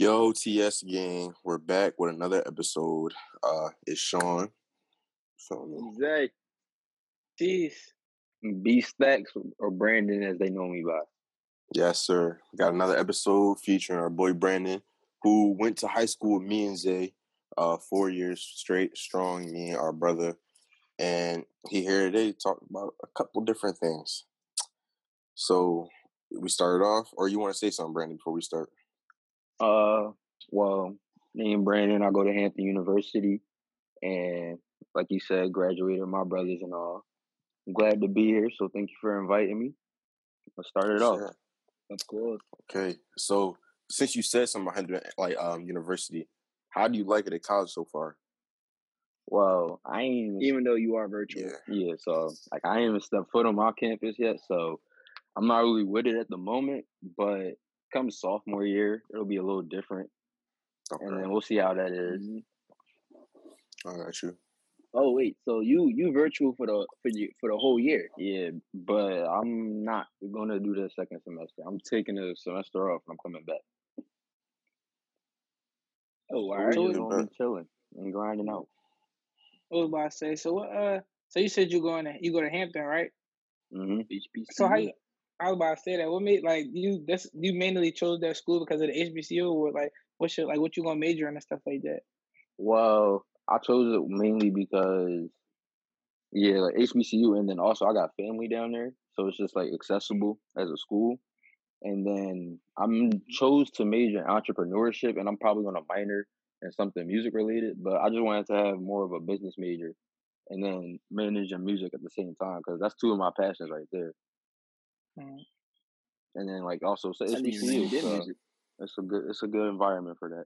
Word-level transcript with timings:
Yo, 0.00 0.30
TS 0.30 0.84
gang, 0.84 1.34
we're 1.42 1.58
back 1.58 1.94
with 1.98 2.14
another 2.14 2.40
episode. 2.46 3.12
Uh, 3.42 3.70
it's 3.84 3.98
Sean. 3.98 4.48
So, 5.36 5.92
Zay, 5.98 6.30
Jeez. 7.40 7.72
B 8.62 8.80
Stacks 8.80 9.32
or 9.58 9.72
Branden 9.72 10.24
as 10.24 10.38
they 10.38 10.50
know 10.50 10.68
me 10.68 10.84
by. 10.86 11.00
yes, 11.74 11.98
sir. 11.98 12.38
We 12.52 12.58
got 12.58 12.74
another 12.74 12.96
episode 12.96 13.58
featuring 13.58 13.98
our 13.98 14.08
boy 14.08 14.34
Branden, 14.34 14.82
who 15.24 15.56
went 15.58 15.78
to 15.78 15.88
high 15.88 16.06
school 16.06 16.38
with 16.38 16.46
me 16.46 16.66
and 16.66 16.78
Zay, 16.78 17.12
uh, 17.56 17.78
four 17.78 18.08
years 18.08 18.40
straight, 18.40 18.96
strong. 18.96 19.50
Me 19.50 19.70
and 19.70 19.78
our 19.78 19.92
brother, 19.92 20.36
and 21.00 21.44
he 21.70 21.82
here 21.82 22.08
today 22.08 22.30
to 22.30 22.38
talk 22.38 22.60
about 22.70 22.94
a 23.02 23.08
couple 23.16 23.42
different 23.42 23.78
things. 23.78 24.26
So, 25.34 25.88
we 26.40 26.48
started 26.50 26.84
off, 26.84 27.08
or 27.14 27.26
you 27.26 27.40
want 27.40 27.52
to 27.52 27.58
say 27.58 27.70
something, 27.70 27.92
Branden, 27.92 28.18
before 28.18 28.32
we 28.32 28.42
start? 28.42 28.70
Uh, 29.60 30.12
well, 30.50 30.94
name 31.34 31.64
Branden. 31.64 32.06
I 32.06 32.10
go 32.10 32.24
to 32.24 32.32
Hampton 32.32 32.64
University, 32.64 33.40
and 34.02 34.58
like 34.94 35.06
you 35.10 35.20
said, 35.20 35.52
graduated 35.52 36.06
my 36.06 36.24
brothers 36.24 36.60
and 36.62 36.72
all. 36.72 37.04
I'm 37.66 37.74
glad 37.74 38.00
to 38.00 38.08
be 38.08 38.26
here. 38.26 38.48
So 38.56 38.68
thank 38.72 38.90
you 38.90 38.96
for 39.00 39.20
inviting 39.20 39.58
me. 39.58 39.74
Let's 40.56 40.70
start 40.70 40.90
it 40.90 41.02
off. 41.02 41.18
Sure. 41.18 41.34
Of 41.90 42.06
course. 42.06 42.40
Okay, 42.70 42.96
so 43.16 43.56
since 43.90 44.14
you 44.14 44.22
said 44.22 44.48
something 44.48 44.68
about 44.68 44.76
Hampton, 44.76 45.10
like 45.16 45.36
um 45.38 45.62
university, 45.62 46.28
how 46.70 46.88
do 46.88 46.98
you 46.98 47.04
like 47.04 47.26
it 47.26 47.32
at 47.32 47.42
college 47.42 47.70
so 47.70 47.86
far? 47.90 48.16
Well, 49.26 49.80
I 49.84 50.02
ain't 50.02 50.14
even, 50.14 50.42
Even 50.42 50.64
though 50.64 50.74
you 50.74 50.96
are 50.96 51.08
virtual. 51.08 51.42
Yeah. 51.42 51.74
yeah. 51.74 51.94
So 51.98 52.32
like 52.52 52.64
I 52.64 52.78
ain't 52.78 52.90
even 52.90 53.00
stepped 53.00 53.30
foot 53.30 53.46
on 53.46 53.56
my 53.56 53.72
campus 53.72 54.16
yet. 54.18 54.36
So 54.46 54.80
I'm 55.36 55.46
not 55.46 55.60
really 55.60 55.84
with 55.84 56.06
it 56.06 56.16
at 56.16 56.28
the 56.28 56.38
moment. 56.38 56.84
But 57.16 57.58
come 57.92 58.10
sophomore 58.10 58.64
year, 58.64 59.02
it'll 59.12 59.24
be 59.24 59.36
a 59.36 59.42
little 59.42 59.62
different, 59.62 60.10
and 61.00 61.18
then 61.18 61.30
we'll 61.30 61.40
see 61.40 61.56
how 61.56 61.74
that 61.74 61.92
is. 61.92 62.28
Mhm. 62.28 62.44
I 63.86 63.96
got 63.96 64.22
you. 64.22 64.36
Oh 64.94 65.12
wait, 65.12 65.36
so 65.44 65.60
you 65.60 65.88
you 65.94 66.12
virtual 66.12 66.54
for 66.54 66.66
the 66.66 66.86
for 67.02 67.08
you 67.10 67.30
for 67.40 67.50
the 67.50 67.56
whole 67.58 67.78
year? 67.78 68.08
Yeah, 68.16 68.50
but 68.72 69.26
I'm 69.26 69.84
not 69.84 70.06
gonna 70.32 70.58
do 70.58 70.74
the 70.74 70.88
second 70.96 71.20
semester. 71.22 71.62
I'm 71.66 71.78
taking 71.78 72.14
the 72.14 72.34
semester 72.36 72.90
off 72.90 73.02
and 73.06 73.12
I'm 73.14 73.18
coming 73.18 73.44
back. 73.44 73.60
Oh, 76.32 76.36
all 76.36 76.48
So 76.50 76.54
right. 76.56 76.68
we 76.68 76.74
Alright. 76.76 76.94
just 76.96 77.08
gonna 77.10 77.26
be 77.26 77.34
chilling 77.36 77.68
and 77.96 78.12
grinding 78.12 78.48
out. 78.48 78.68
I 79.70 79.76
was 79.76 79.88
about 79.88 80.10
to 80.10 80.16
say. 80.16 80.36
So 80.36 80.54
what? 80.54 80.70
Uh, 80.74 81.00
so 81.28 81.40
you 81.40 81.48
said 81.48 81.70
you 81.70 81.82
going 81.82 82.06
to 82.06 82.14
you 82.20 82.32
go 82.32 82.40
to 82.40 82.48
Hampton, 82.48 82.82
right? 82.82 83.10
hmm 83.70 84.00
So 84.50 84.66
how 84.68 84.76
you? 84.76 84.92
I 85.40 85.46
was 85.46 85.56
about 85.56 85.76
to 85.76 85.82
say 85.82 85.96
that. 85.96 86.10
What 86.10 86.22
made 86.22 86.42
like 86.42 86.66
you? 86.72 87.04
This 87.06 87.28
you 87.32 87.54
mainly 87.54 87.92
chose 87.92 88.20
that 88.20 88.36
school 88.36 88.64
because 88.64 88.80
of 88.80 88.88
the 88.88 88.94
HBCU, 88.94 89.50
or 89.50 89.72
like 89.72 89.92
what's 90.18 90.36
your 90.36 90.48
like 90.48 90.58
what 90.58 90.76
you 90.76 90.82
gonna 90.82 90.98
major 90.98 91.28
in 91.28 91.34
and 91.34 91.42
stuff 91.42 91.60
like 91.66 91.82
that? 91.82 92.00
Well, 92.58 93.24
I 93.48 93.58
chose 93.58 93.94
it 93.94 94.02
mainly 94.08 94.50
because 94.50 95.28
yeah, 96.32 96.58
like 96.58 96.74
HBCU, 96.74 97.38
and 97.38 97.48
then 97.48 97.58
also 97.58 97.86
I 97.86 97.92
got 97.92 98.16
family 98.16 98.48
down 98.48 98.72
there, 98.72 98.90
so 99.14 99.28
it's 99.28 99.38
just 99.38 99.54
like 99.54 99.68
accessible 99.72 100.38
as 100.56 100.70
a 100.70 100.76
school. 100.76 101.18
And 101.82 102.04
then 102.04 102.58
I'm 102.76 103.22
chose 103.30 103.70
to 103.72 103.84
major 103.84 104.18
in 104.18 104.24
entrepreneurship, 104.24 105.18
and 105.18 105.28
I'm 105.28 105.38
probably 105.38 105.64
gonna 105.64 105.86
minor 105.88 106.26
in 106.62 106.72
something 106.72 107.06
music 107.06 107.32
related. 107.34 107.76
But 107.80 108.00
I 108.00 108.08
just 108.08 108.22
wanted 108.22 108.46
to 108.48 108.54
have 108.54 108.80
more 108.80 109.04
of 109.04 109.12
a 109.12 109.20
business 109.20 109.54
major, 109.56 109.94
and 110.50 110.64
then 110.64 110.98
managing 111.12 111.64
music 111.64 111.92
at 111.94 112.02
the 112.02 112.10
same 112.10 112.34
time 112.42 112.58
because 112.58 112.80
that's 112.80 112.96
two 112.96 113.12
of 113.12 113.18
my 113.18 113.30
passions 113.38 113.70
right 113.70 113.86
there. 113.92 114.12
Mm. 115.18 115.38
And 116.34 116.48
then 116.48 116.62
like 116.62 116.82
also 116.84 117.12
so 117.12 117.24
I 117.24 117.28
didn't 117.28 117.46
even 117.46 117.66
know 117.66 117.72
you 117.72 117.88
HBCU, 117.88 118.00
so 118.00 118.08
music. 118.08 118.36
it's 118.78 118.98
a 118.98 119.02
good 119.02 119.24
it's 119.28 119.42
a 119.42 119.46
good 119.46 119.68
environment 119.68 120.18
for 120.18 120.28
that. 120.28 120.44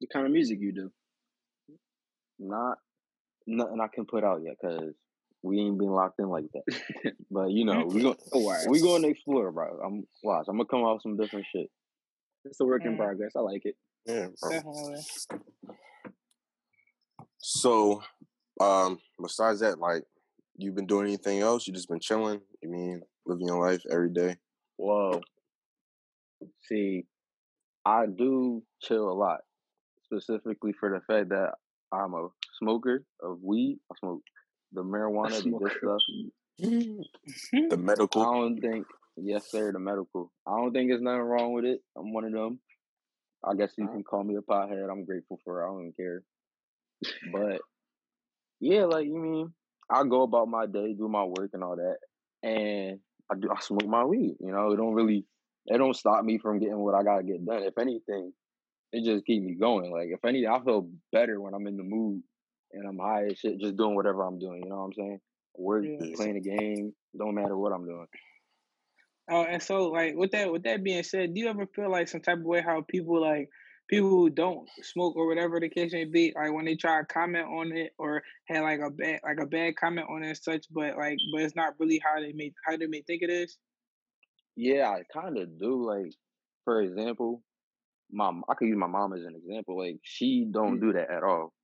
The 0.00 0.06
kind 0.08 0.26
of 0.26 0.32
music 0.32 0.58
you 0.60 0.72
do? 0.72 0.92
Not 2.38 2.78
nothing 3.46 3.80
I 3.80 3.88
can 3.88 4.06
put 4.06 4.24
out 4.24 4.42
yet 4.42 4.56
because 4.60 4.94
we 5.42 5.60
ain't 5.60 5.78
been 5.78 5.90
locked 5.90 6.18
in 6.18 6.28
like 6.28 6.46
that. 6.52 7.14
But 7.30 7.50
you 7.50 7.64
know, 7.64 7.86
we 7.86 8.02
going 8.02 8.16
all 8.32 8.50
right. 8.50 8.68
we 8.68 8.80
going 8.80 9.02
to 9.02 9.08
explore, 9.08 9.50
bro. 9.50 9.80
I'm 9.84 10.04
watch. 10.22 10.46
I'm 10.48 10.56
gonna 10.56 10.66
come 10.66 10.84
out 10.84 10.94
with 10.94 11.02
some 11.02 11.16
different 11.16 11.46
shit. 11.52 11.70
It's 12.44 12.60
a 12.60 12.64
work 12.64 12.84
in 12.84 12.94
Mm. 12.94 12.98
progress. 12.98 13.32
I 13.36 13.40
like 13.40 13.62
it. 13.64 13.76
Yeah, 14.06 14.28
bro. 14.40 14.50
Definitely. 14.50 15.00
So, 17.38 18.02
um, 18.60 18.98
besides 19.20 19.60
that, 19.60 19.78
like, 19.78 20.04
you've 20.56 20.74
been 20.74 20.86
doing 20.86 21.06
anything 21.06 21.40
else? 21.40 21.66
You 21.66 21.72
just 21.72 21.88
been 21.88 22.00
chilling? 22.00 22.40
You 22.62 22.70
mean 22.70 23.02
living 23.26 23.46
your 23.46 23.66
life 23.66 23.82
every 23.90 24.10
day? 24.10 24.36
Well, 24.78 25.20
see, 26.68 27.04
I 27.84 28.06
do 28.06 28.62
chill 28.82 29.10
a 29.10 29.12
lot, 29.12 29.40
specifically 30.04 30.72
for 30.78 30.90
the 30.90 31.00
fact 31.12 31.30
that 31.30 31.52
I'm 31.92 32.14
a 32.14 32.28
smoker 32.58 33.04
of 33.22 33.38
weed. 33.42 33.78
I 33.90 33.94
smoke 33.98 34.22
the 34.72 34.82
marijuana, 34.82 35.42
the 35.42 35.50
good 35.50 35.72
stuff. 35.78 36.00
The 37.70 37.76
medical. 37.78 38.22
I 38.22 38.32
don't 38.32 38.60
think, 38.60 38.86
yes 39.16 39.50
sir, 39.50 39.72
the 39.72 39.78
medical. 39.78 40.32
I 40.46 40.56
don't 40.56 40.72
think 40.72 40.90
there's 40.90 41.02
nothing 41.02 41.20
wrong 41.20 41.52
with 41.52 41.64
it. 41.64 41.80
I'm 41.96 42.12
one 42.12 42.24
of 42.24 42.32
them. 42.32 42.60
I 43.44 43.54
guess 43.54 43.72
you 43.76 43.84
uh-huh. 43.84 43.92
can 43.92 44.04
call 44.04 44.24
me 44.24 44.36
a 44.36 44.40
pothead. 44.40 44.90
I'm 44.90 45.04
grateful 45.04 45.38
for 45.44 45.62
it. 45.62 45.64
I 45.64 45.68
don't 45.68 45.92
care. 45.96 46.22
But 47.32 47.60
yeah, 48.60 48.84
like 48.84 49.06
you 49.06 49.18
mean, 49.18 49.52
I 49.90 50.04
go 50.04 50.22
about 50.22 50.48
my 50.48 50.66
day, 50.66 50.94
do 50.94 51.08
my 51.08 51.24
work 51.24 51.50
and 51.52 51.62
all 51.62 51.76
that, 51.76 51.96
and 52.42 52.98
I 53.30 53.34
do 53.38 53.48
I 53.54 53.60
smoke 53.60 53.86
my 53.86 54.04
weed. 54.04 54.36
You 54.40 54.52
know, 54.52 54.72
it 54.72 54.76
don't 54.76 54.94
really, 54.94 55.24
it 55.66 55.78
don't 55.78 55.96
stop 55.96 56.24
me 56.24 56.38
from 56.38 56.58
getting 56.58 56.78
what 56.78 56.94
I 56.94 57.02
gotta 57.02 57.22
get 57.22 57.44
done. 57.44 57.62
If 57.62 57.78
anything, 57.78 58.32
it 58.92 59.04
just 59.04 59.26
keep 59.26 59.42
me 59.42 59.54
going. 59.54 59.90
Like 59.90 60.08
if 60.10 60.24
anything, 60.24 60.50
I 60.50 60.62
feel 60.62 60.88
better 61.12 61.40
when 61.40 61.54
I'm 61.54 61.66
in 61.66 61.76
the 61.76 61.82
mood 61.82 62.22
and 62.72 62.86
I'm 62.88 62.98
high 62.98 63.26
as 63.26 63.38
shit, 63.38 63.60
just 63.60 63.76
doing 63.76 63.94
whatever 63.94 64.22
I'm 64.24 64.38
doing. 64.38 64.62
You 64.64 64.70
know 64.70 64.76
what 64.76 64.84
I'm 64.84 64.92
saying? 64.94 65.20
Work, 65.56 65.84
Yeah. 65.84 66.14
playing 66.16 66.36
a 66.36 66.40
game, 66.40 66.92
don't 67.16 67.34
matter 67.34 67.56
what 67.56 67.72
I'm 67.72 67.84
doing. 67.86 68.06
Oh, 69.30 69.42
and 69.42 69.62
so 69.62 69.84
like 69.88 70.14
with 70.16 70.32
that 70.32 70.52
with 70.52 70.64
that 70.64 70.82
being 70.84 71.02
said, 71.02 71.32
do 71.34 71.40
you 71.40 71.48
ever 71.48 71.66
feel 71.74 71.90
like 71.90 72.08
some 72.08 72.20
type 72.20 72.38
of 72.38 72.44
way 72.44 72.60
how 72.60 72.82
people 72.82 73.20
like 73.20 73.48
people 73.88 74.08
who 74.10 74.30
don't 74.30 74.68
smoke 74.82 75.16
or 75.16 75.26
whatever 75.28 75.60
the 75.60 75.68
case 75.68 75.92
may 75.92 76.04
be, 76.04 76.32
like 76.36 76.52
when 76.52 76.64
they 76.64 76.76
try 76.76 77.00
to 77.00 77.06
comment 77.06 77.46
on 77.46 77.72
it 77.72 77.92
or 77.98 78.22
had 78.48 78.60
like 78.62 78.80
a 78.80 78.90
bad 78.90 79.20
like 79.24 79.38
a 79.40 79.46
bad 79.46 79.76
comment 79.76 80.08
on 80.10 80.22
it 80.24 80.28
and 80.28 80.38
such, 80.38 80.66
but 80.70 80.96
like 80.96 81.18
but 81.32 81.42
it's 81.42 81.56
not 81.56 81.74
really 81.78 82.00
how 82.04 82.20
they 82.20 82.32
may 82.32 82.52
how 82.66 82.76
they 82.76 82.86
may 82.86 83.02
think 83.02 83.22
it 83.22 83.30
is. 83.30 83.58
Yeah, 84.56 84.88
I 84.90 85.02
kind 85.12 85.38
of 85.38 85.58
do. 85.58 85.84
Like, 85.84 86.12
for 86.64 86.80
example, 86.80 87.42
my 88.10 88.32
I 88.48 88.54
could 88.54 88.68
use 88.68 88.78
my 88.78 88.86
mom 88.88 89.14
as 89.14 89.24
an 89.24 89.36
example. 89.36 89.78
Like, 89.78 90.00
she 90.04 90.46
don't 90.50 90.80
Mm. 90.80 90.80
do 90.80 90.92
that 90.94 91.10
at 91.10 91.24
all. 91.24 91.54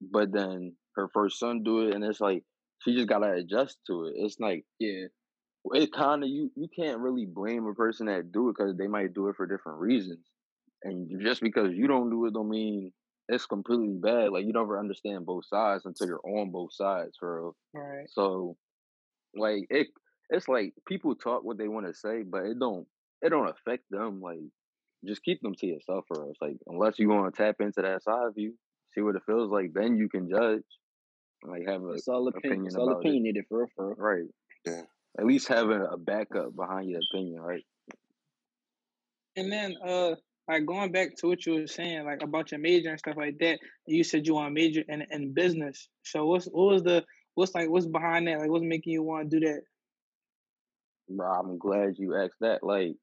But 0.00 0.32
then 0.32 0.76
her 0.96 1.08
first 1.14 1.38
son 1.38 1.62
do 1.64 1.88
it, 1.88 1.94
and 1.94 2.04
it's 2.04 2.20
like 2.20 2.44
she 2.80 2.94
just 2.94 3.08
gotta 3.08 3.32
adjust 3.32 3.78
to 3.88 4.06
it. 4.06 4.14
It's 4.16 4.40
like 4.40 4.66
Yeah. 4.78 5.08
it 5.74 5.92
kind 5.92 6.22
of 6.22 6.28
you 6.30 6.50
you 6.56 6.68
can't 6.74 7.00
really 7.00 7.26
blame 7.26 7.66
a 7.66 7.74
person 7.74 8.06
that 8.06 8.32
do 8.32 8.48
it 8.48 8.56
because 8.58 8.76
they 8.76 8.88
might 8.88 9.14
do 9.14 9.28
it 9.28 9.36
for 9.36 9.46
different 9.46 9.80
reasons. 9.80 10.26
And 10.82 11.20
just 11.22 11.40
because 11.42 11.72
you 11.74 11.86
don't 11.86 12.10
do 12.10 12.26
it, 12.26 12.34
don't 12.34 12.48
mean 12.48 12.92
it's 13.28 13.46
completely 13.46 13.96
bad. 14.00 14.30
Like 14.30 14.44
you 14.46 14.52
never 14.52 14.78
understand 14.78 15.26
both 15.26 15.44
sides 15.46 15.84
until 15.86 16.06
you're 16.06 16.26
on 16.26 16.50
both 16.50 16.72
sides 16.72 17.16
for 17.18 17.40
real. 17.42 17.56
Right. 17.74 18.06
So 18.10 18.56
like 19.34 19.66
it 19.70 19.88
it's 20.30 20.48
like 20.48 20.72
people 20.86 21.14
talk 21.14 21.44
what 21.44 21.58
they 21.58 21.68
want 21.68 21.86
to 21.86 21.94
say, 21.94 22.22
but 22.22 22.44
it 22.44 22.58
don't 22.58 22.86
it 23.22 23.28
don't 23.30 23.48
affect 23.48 23.84
them. 23.90 24.20
Like 24.20 24.40
just 25.06 25.22
keep 25.22 25.40
them 25.42 25.54
to 25.56 25.66
yourself 25.66 26.04
for 26.08 26.28
us. 26.28 26.36
Like 26.40 26.56
unless 26.66 26.98
you 26.98 27.08
want 27.08 27.34
to 27.34 27.42
tap 27.42 27.56
into 27.60 27.82
that 27.82 28.02
side 28.02 28.26
of 28.26 28.34
you, 28.36 28.54
see 28.94 29.00
what 29.02 29.16
it 29.16 29.22
feels 29.26 29.50
like, 29.50 29.72
then 29.74 29.96
you 29.96 30.08
can 30.08 30.28
judge. 30.28 30.62
Like 31.42 31.66
have 31.68 31.82
a 31.84 31.90
It's 31.92 32.08
all 32.08 32.26
opinion. 32.28 32.52
opinion 32.52 32.66
It's 32.66 32.76
all 32.76 32.90
about 32.90 33.04
it. 33.06 33.46
for 33.48 33.58
real, 33.58 33.66
for 33.76 33.86
real. 33.88 33.96
right. 33.98 34.28
Yeah. 34.66 34.82
At 35.18 35.26
least 35.26 35.48
having 35.48 35.86
a 35.90 35.96
backup 35.96 36.54
behind 36.54 36.90
your 36.90 37.00
opinion, 37.12 37.40
right? 37.40 37.64
And 39.36 39.50
then 39.50 39.76
uh 39.84 40.14
like 40.48 40.66
going 40.66 40.92
back 40.92 41.16
to 41.16 41.28
what 41.28 41.44
you 41.46 41.54
were 41.54 41.66
saying, 41.66 42.04
like 42.04 42.22
about 42.22 42.50
your 42.50 42.60
major 42.60 42.90
and 42.90 42.98
stuff 42.98 43.16
like 43.16 43.38
that, 43.38 43.58
you 43.86 44.04
said 44.04 44.26
you 44.26 44.34
want 44.34 44.48
to 44.48 44.54
major 44.54 44.82
in 44.88 45.04
in 45.10 45.32
business. 45.32 45.88
So 46.02 46.26
what's 46.26 46.46
what 46.46 46.72
was 46.72 46.82
the 46.82 47.04
what's 47.34 47.54
like 47.54 47.68
what's 47.68 47.86
behind 47.86 48.28
that? 48.28 48.40
Like 48.40 48.50
what's 48.50 48.64
making 48.64 48.92
you 48.92 49.02
want 49.02 49.30
to 49.30 49.40
do 49.40 49.46
that? 49.46 49.62
Bro, 51.08 51.26
I'm 51.26 51.58
glad 51.58 51.94
you 51.98 52.16
asked 52.16 52.40
that. 52.40 52.62
Like 52.62 52.96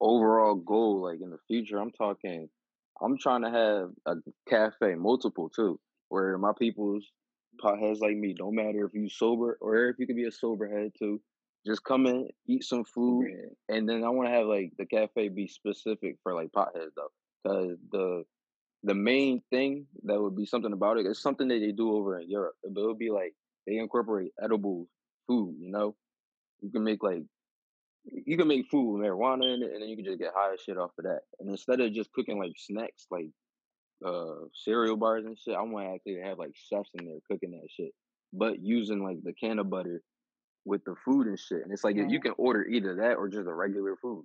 overall 0.00 0.54
goal, 0.54 1.02
like 1.02 1.20
in 1.20 1.30
the 1.30 1.38
future, 1.48 1.78
I'm 1.78 1.92
talking 1.92 2.48
I'm 3.00 3.18
trying 3.18 3.42
to 3.42 3.50
have 3.50 3.90
a 4.06 4.16
cafe, 4.48 4.94
multiple 4.94 5.48
too, 5.48 5.80
where 6.08 6.36
my 6.36 6.52
people's 6.58 7.06
potheads 7.62 8.00
like 8.00 8.16
me, 8.16 8.34
don't 8.34 8.54
matter 8.54 8.84
if 8.84 8.94
you 8.94 9.08
sober 9.08 9.58
or 9.60 9.88
if 9.88 9.96
you 9.98 10.06
could 10.06 10.16
be 10.16 10.26
a 10.26 10.32
sober 10.32 10.68
head 10.68 10.92
too. 10.98 11.20
Just 11.66 11.84
come 11.84 12.06
in, 12.06 12.28
eat 12.46 12.64
some 12.64 12.84
food, 12.84 13.28
Yeah. 13.28 13.76
and 13.76 13.88
then 13.88 14.02
I 14.02 14.08
want 14.08 14.28
to 14.28 14.34
have 14.34 14.46
like 14.46 14.72
the 14.78 14.86
cafe 14.86 15.28
be 15.28 15.46
specific 15.46 16.16
for 16.22 16.34
like 16.34 16.50
potheads 16.52 16.94
though, 16.96 17.12
because 17.44 17.78
the 17.92 18.24
the 18.82 18.94
main 18.94 19.42
thing 19.50 19.86
that 20.04 20.18
would 20.20 20.34
be 20.34 20.46
something 20.46 20.72
about 20.72 20.96
it 20.96 21.04
is 21.06 21.20
something 21.20 21.48
that 21.48 21.58
they 21.60 21.72
do 21.72 21.94
over 21.94 22.18
in 22.18 22.30
Europe. 22.30 22.54
But 22.64 22.80
it 22.80 22.86
would 22.86 22.98
be 22.98 23.10
like 23.10 23.34
they 23.66 23.76
incorporate 23.76 24.32
edible 24.42 24.88
food. 25.26 25.54
You 25.58 25.70
know, 25.70 25.94
you 26.62 26.70
can 26.70 26.82
make 26.82 27.02
like 27.02 27.24
you 28.04 28.38
can 28.38 28.48
make 28.48 28.70
food 28.70 28.92
with 28.92 29.02
marijuana 29.02 29.54
in 29.54 29.62
it, 29.62 29.72
and 29.72 29.82
then 29.82 29.88
you 29.90 29.96
can 29.96 30.06
just 30.06 30.18
get 30.18 30.32
high 30.34 30.56
shit 30.64 30.78
off 30.78 30.92
of 30.98 31.04
that. 31.04 31.20
And 31.40 31.50
instead 31.50 31.80
of 31.80 31.92
just 31.92 32.10
cooking 32.12 32.38
like 32.38 32.52
snacks, 32.56 33.06
like 33.10 33.28
uh 34.02 34.46
cereal 34.54 34.96
bars 34.96 35.26
and 35.26 35.38
shit, 35.38 35.54
I 35.54 35.60
want 35.60 35.86
to 35.88 35.94
actually 35.94 36.26
have 36.26 36.38
like 36.38 36.52
chefs 36.54 36.88
in 36.94 37.04
there 37.04 37.18
cooking 37.30 37.50
that 37.50 37.68
shit, 37.70 37.92
but 38.32 38.62
using 38.62 39.04
like 39.04 39.18
the 39.22 39.34
cannabutter 39.34 39.98
with 40.64 40.84
the 40.84 40.94
food 41.04 41.26
and 41.26 41.38
shit. 41.38 41.62
And 41.62 41.72
it's 41.72 41.84
like 41.84 41.96
you 41.96 42.20
can 42.20 42.34
order 42.36 42.64
either 42.64 42.96
that 42.96 43.14
or 43.14 43.28
just 43.28 43.48
a 43.48 43.54
regular 43.54 43.96
food. 43.96 44.24